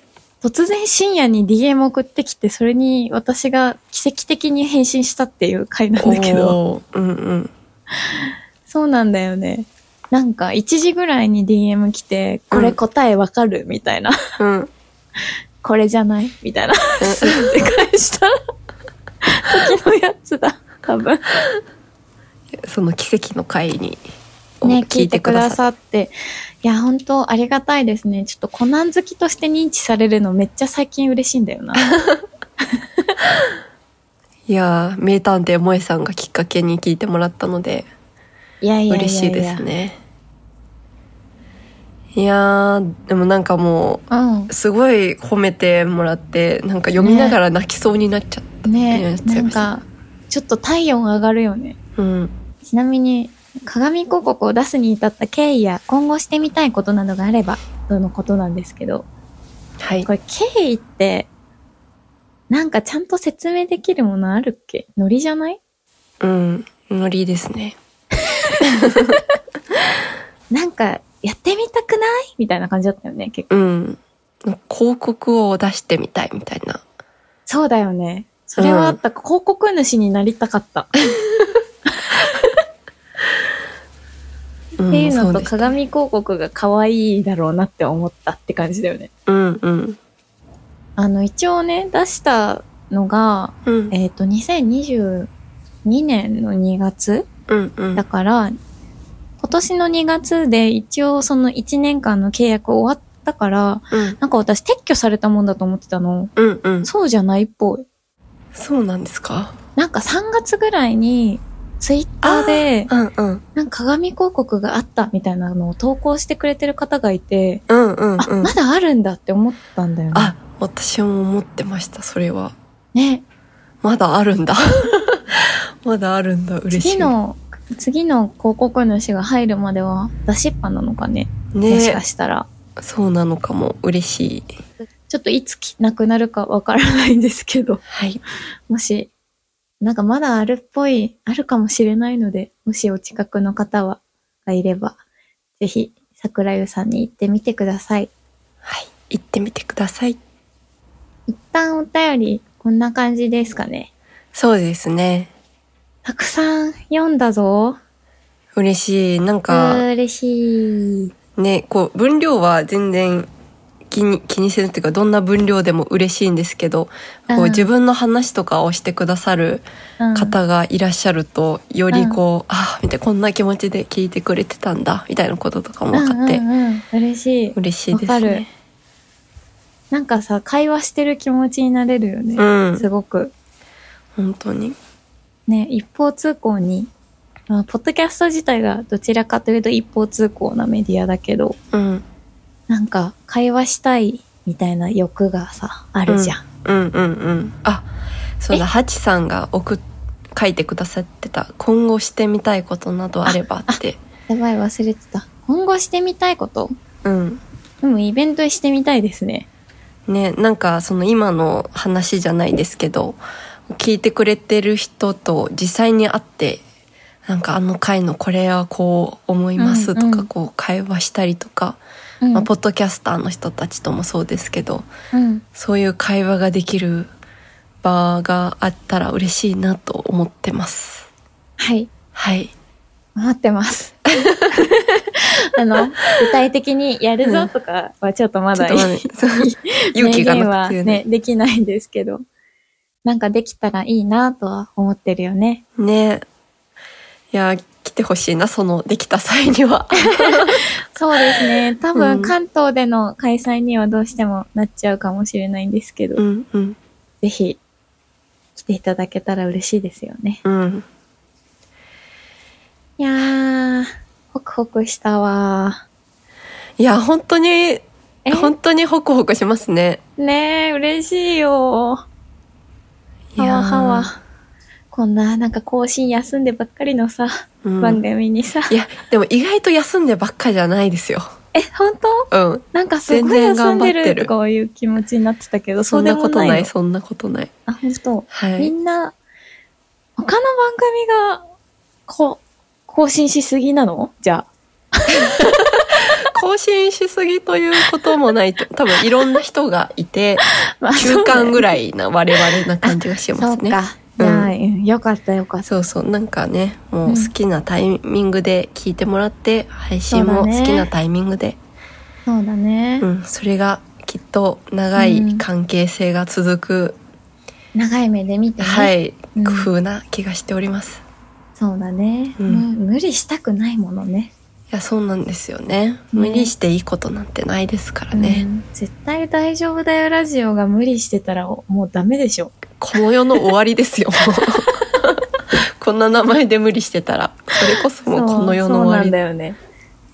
[0.42, 6.82] 突然深夜に DM 送ってきて、それに私が奇跡的に返信したっていう回なんだけど。
[6.92, 7.50] うんうん。
[8.66, 9.64] そうなんだよね。
[10.10, 14.10] なんか、1時ぐらいに DM 来て、これ答えわかるみたいな。
[14.38, 14.68] うん。
[15.62, 16.30] これじゃない？
[16.42, 16.74] みたいな。
[16.74, 18.28] すって返した
[19.78, 20.58] 時のやつだ。
[20.82, 21.18] 多分。
[22.66, 23.98] その奇跡の回に、
[24.62, 26.10] ね、聞いてくだっさって。
[26.62, 28.24] いや、本当ありがたいですね。
[28.24, 31.74] ちょっとコナン好きとして認知されるのめっちゃ最近嬉しいんだよな。
[34.46, 37.84] いやー、名探偵萌えさんがきっかけに聞いてもらったので、
[38.64, 38.94] いやいや。
[38.94, 39.62] 嬉しいです。
[39.62, 39.92] ね。
[42.14, 44.00] いやー、でもなんかも
[44.48, 44.54] う。
[44.54, 48.68] すごい褒めてもらって、なんか読みながら泣きそうになっちゃった。
[48.70, 49.82] ねやっちゃないんか、
[50.30, 51.76] ちょっと体温上がるよね。
[51.98, 52.30] うん。
[52.62, 53.28] ちなみに、
[53.66, 59.04] 鏡広告を出すに至った経緯や今後してみたいことなどがあれば、とのことなんですけど、
[59.78, 60.12] はいこ。
[60.12, 61.26] れ経緯って、
[62.48, 64.86] なんかちゃんと説明できるものあるっけ？
[64.96, 65.60] ノリじゃない？
[66.20, 66.64] うん。
[66.90, 67.76] ノリですね。
[70.50, 72.34] なんか、やってみたくない？
[72.38, 73.56] みたいな感じだったよね、結構。
[73.56, 73.98] うん。
[74.70, 76.80] 広告を出してみたいみたいな。
[77.46, 78.26] そうだよね。
[78.46, 79.10] それはあった。
[79.10, 80.86] 広告主になりたかった。
[80.92, 81.00] うん
[84.74, 89.10] っていうのと鏡広告が可愛いだろうなって思ったって感じだよね。
[89.26, 89.98] うんうん。
[90.96, 93.94] あの、一応ね、出したのが、うん。
[93.94, 95.26] えっ、と、2022
[95.84, 97.94] 年の2月うんうん。
[97.94, 106.28] だから、今年の2月で一応その1年間の契約終わったから、うんなんか私撤去されたもんだと思ってたの。
[106.34, 106.86] うんうん。
[106.86, 107.86] そうじゃないっぽい。
[108.52, 109.52] そうなんですか？
[109.76, 111.40] なんか3月ぐらいに、
[111.80, 113.42] ツイッターで、うんうん。
[113.54, 118.42] なんか鏡広告があったみたいなのを投稿してくれてる方がいて、うんうんあ、うん。
[118.42, 120.14] まだあるんだって思ったんだよね。
[120.16, 122.52] あ、私も思ってました、それは。
[122.94, 123.22] ね。
[123.82, 124.54] まだあるんだ。
[125.84, 126.92] まだあるんだ、嬉しい。
[126.92, 127.36] 次の、
[127.78, 131.28] 次の広告主が入るまでは出しっぱなのかね？
[131.52, 132.46] もしねかしたら。
[132.80, 134.42] そうなのかも、嬉しい。
[135.08, 138.20] ちょっといつきなくなるかわからないんですけど、はい。
[138.68, 139.10] もし、
[139.80, 144.00] なんかまだあるっぽい、あるかもしれないので、もしお近くの方は、
[144.44, 144.96] がいれば、
[145.60, 148.08] ぜひ、桜湯さんに行ってみてください。
[148.58, 148.86] はい。
[149.10, 150.18] 行ってみてください。
[151.26, 153.92] 一旦お便り、こんな感じですかね。
[154.32, 155.30] そうですね。
[156.04, 157.78] たくさん読んだぞ。
[158.56, 159.20] 嬉しい。
[159.20, 161.12] なんか、嬉しい。
[161.40, 163.26] ね、こう、分量は全然
[163.88, 166.90] 気に、気にせずっていうか、どんな分量でも嬉しいんですけど、こ
[167.28, 169.62] うんう、自分の話とかをしてくださる
[169.98, 177.52] うん方がいらっしゃると、よりこう、あ、見て、こんな気持ちで聞いてくれてたんだ、みたいなこととかも分かって、うんうんうん、嬉しい。
[177.56, 178.48] 嬉しいですわかるね。
[179.90, 182.34] なんかさ、会話してる気持ちになれるよね。
[182.36, 182.42] う
[182.74, 183.32] んすごく。
[184.16, 184.74] 本当に。
[185.46, 186.88] ね、一方通行に、
[187.48, 192.02] まあ、ポッドキャスト自体がどちらかというと一方通行なメディアだけど、うん。
[192.68, 196.44] なんか会話したいみたいな欲がさ、あるじゃん。
[196.64, 197.52] うんうんうん。
[197.62, 197.82] あ、
[198.40, 199.78] そうだ、ハチさんが送っ、
[200.38, 203.98] 書いてくださってた、今後してみたいことなどあればって。
[204.28, 205.26] やばい、忘れてた。
[205.46, 206.70] 今後してみたいこと？
[207.04, 207.38] うん。
[207.82, 209.46] でもイベントしてみたいですね。
[210.08, 213.14] ね、なんかその今の話じゃないですけど、
[213.70, 216.60] 聞いてくれてる人と実際に会って、
[217.26, 221.76] なんかあの回のこれはこう思いますとうんうんかこう会話したりとか、
[222.20, 222.32] うん。
[222.34, 225.42] まあ、ポッドキャスターの人たちともそうですけど、うん。
[225.52, 227.06] そういう会話ができる
[227.82, 231.10] 場があったら嬉しいなと思ってます。
[231.56, 231.88] はい。
[232.12, 232.50] はい。
[233.14, 233.94] 待ってます。
[235.58, 235.92] あの、具
[236.32, 238.76] 体的にやるぞとかはちょっとまだ う
[239.94, 242.20] 勇気が明言なくてはね、できないんですけど。
[243.04, 245.64] なんかできたらいいなとは思ってるよね。
[245.78, 246.22] ね
[247.32, 249.86] いや来てほしいな、そのできた際には。
[250.96, 251.76] そうですね。
[251.76, 256.76] 多うん分関東での開催にはどうしてもなっちゃうかもしれないんですけど、うんうん
[257.20, 257.58] ぜひ
[258.56, 260.40] 来ていただけたら嬉しいですよね。
[260.44, 260.84] うん。
[262.98, 263.84] いやー、
[264.32, 265.86] ホクホクしたわ
[266.78, 267.82] いや、本当に、え？
[268.40, 270.00] 本当にホクホクしますね。
[270.16, 272.06] ねえ、嬉しいよ。
[273.36, 274.04] いやーはわ。
[274.90, 277.26] こんな、なんか更新休んでばっかりのさ、
[277.64, 278.60] うん番組にさ。
[278.70, 281.20] いや、でも意外と休んでばっかじゃないですよ。
[281.52, 281.92] え、本
[282.30, 282.48] 当？
[282.52, 282.62] うん。
[282.72, 287.50] なんかすごい全然休んでるるとかいう気持ちになってたけど、そんなことない、のそんなことない。
[287.66, 288.24] あ、本当？
[288.28, 288.60] はい。
[288.60, 289.12] みんな、
[290.16, 290.36] 他の番
[290.76, 291.06] 組
[291.40, 291.44] が、
[292.06, 292.38] こ、
[292.86, 294.12] 更新しすぎなの？
[294.20, 294.46] じゃあ。
[296.54, 300.36] 更新しすぎということもないと、多分いろんな人がいて、
[300.80, 303.48] まあ中間ぐいらいな我々な感じがしますね。
[303.48, 303.96] そうか。
[304.16, 305.66] じゃあ、うんよかったよかった。
[305.66, 311.56] そうそう、なんかね、もう好きなタイミングで聞いてもらって、配信も好きなタイミングで、
[312.24, 313.00] そうだね。
[313.02, 316.94] うん、それがきっと長い関係性が続く、
[317.74, 318.68] 長い目で見てね。
[318.68, 321.02] はい、うん工夫な気がしております。
[321.54, 324.33] そうだね、うんむ無理したくないものね。
[324.74, 326.00] いや、そうなんですよね。
[326.12, 328.42] 無理していいことなんてないですからうね。
[328.42, 332.50] ん絶対大丈夫だよラジオが無理してたらもうダメでしょ。
[332.80, 334.10] この世の終わりですよ。
[335.78, 339.54] こんな名前で無理してたら、それこそもうこの世のそうそうなん終わりだよね。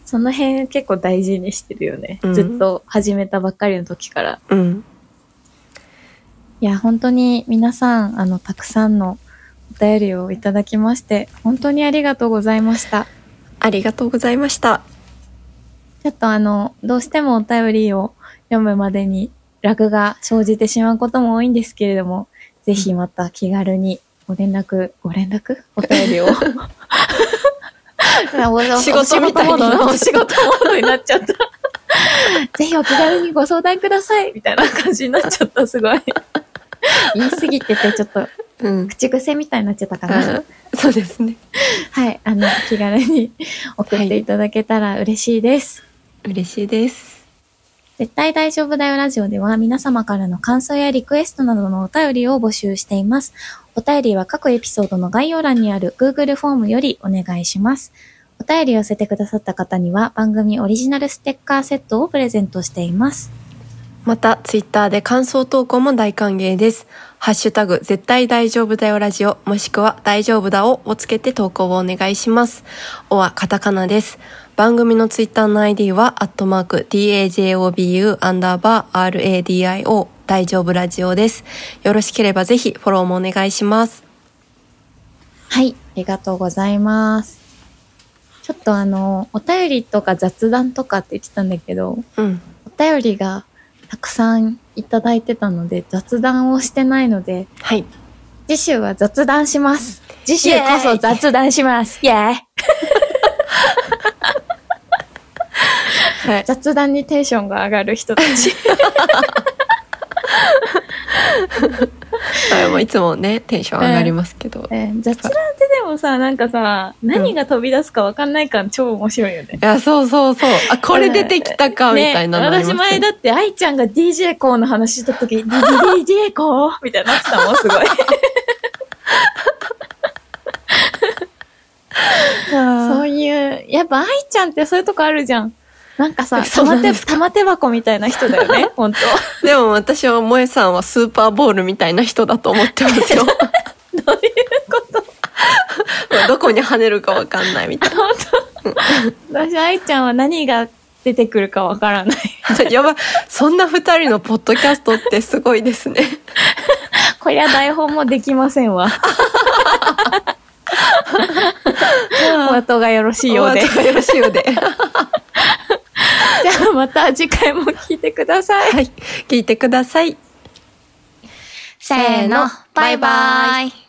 [0.04, 2.20] その辺結構大事にしてるよね。
[2.22, 4.40] うんずっと始めたばっかりの時から。
[4.50, 4.84] うん。
[6.60, 9.16] いや、本当に皆さん、あの、たくさんの
[9.74, 13.06] お便りをいただきまして、本当にありがとうございました。
[13.60, 14.80] ありがとうございました。
[16.02, 18.14] ちょっとあの、どうしてもお便りを
[18.48, 19.30] 読むまでに
[19.60, 22.26] ラグが生じてしまうことも多いんですけれども、
[22.64, 26.28] ぜひまた気軽にご連絡、ご連絡お便りを。
[28.80, 31.26] 仕事みたいお仕事モードになっちゃった。
[31.26, 36.00] ぜひお気軽にご相談くださいみたいな感じになっちゃった、すごい。
[37.14, 38.26] 言い過ぎてて、ちょっと
[38.62, 38.88] うん。
[38.88, 40.36] 口癖みたいになっちゃったかな。
[40.38, 40.42] あ
[40.76, 41.36] そうですね。
[41.92, 43.32] はい、あの、気軽に
[43.76, 45.82] 送っていただけたら嬉しいです。
[46.24, 47.20] 嬉しいです。
[47.98, 53.34] 絶対大丈夫だよラジオでは皆様からの感想やリクエストなどのお便りを募集しています。
[53.74, 57.92] お便りは各エピソードの概要欄にある Google フォームよりお願いします。
[58.40, 63.39] お便りを寄せてくださった方には番組オリジナルステッカーセットをプレゼントしています。
[64.04, 66.86] また、ツイッターで感想投稿も大歓迎です。
[67.18, 72.64] ハッシュタグ、絶対大丈夫だよラジオ、もしくは大丈夫だををつけて投稿をお願いします。
[73.10, 74.18] おはカタカナです。
[74.56, 81.44] 番組のツイッターの ID は、アットマーク、DAJOBU アンダーバー RADIO 大丈夫ラジオです。
[81.82, 84.02] よろしければぜひフォローもお願いします。
[85.50, 87.38] はい、ありがとうございます。
[88.44, 92.40] ちょっとあの、お便りとか雑談とかって言ってたんだけど、うん。
[92.64, 93.44] お便りが
[93.90, 97.84] たくさんいただいてたので雑談をしてないので、はい。
[98.46, 100.00] 次週は雑談します。
[100.24, 101.98] 次週こそ雑談します。
[102.00, 102.36] イェーイ
[106.30, 106.44] はい。
[106.46, 108.54] 雑談にテンションが上がる人たち。
[112.52, 114.68] はいもういつもね、テンション上がりますけど。
[114.70, 119.58] えー雑談でもさ、なんかさ、何が飛び出すかわかんないから超面白いよね。
[119.60, 120.50] いや、そうそうそう。
[120.70, 127.84] あ、これ出てきたか、みたいなね、よ私前だって愛ちゃんが DJ コーの話した時、 DJ コーみたいになってたもん、すごい。
[132.50, 135.52] そういう、やっぱ愛ちゃんってそういうとこあるじゃん。
[135.98, 137.12] なんかさ、そうなんですか？
[137.12, 138.92] 玉手箱みたいな人だよね、本
[139.42, 143.24] 当でも私は萌えさんはスーパーボールみたいな人だと思ってますよ。
[143.26, 143.32] ど
[144.12, 144.32] ういう
[146.28, 148.10] どこに跳ねるかわかんないみたい本
[148.62, 148.74] 当
[149.32, 150.68] 私、愛ちゃんは何が
[151.04, 152.16] 出てくるかわからない。
[152.58, 152.64] な。
[152.70, 152.94] やばい。
[153.28, 156.02] そんな二人のポッドキャストってすごいですね。
[157.18, 158.90] こりゃ台本もできませんわ。
[162.50, 163.62] お後がよろしいようで。
[163.62, 164.44] お後がよろしいようで。
[166.42, 168.72] じゃあまた次回も聞いてください。
[168.72, 168.90] はい。
[169.28, 170.16] 聞いてください。
[171.78, 173.79] せーの、バイバイ。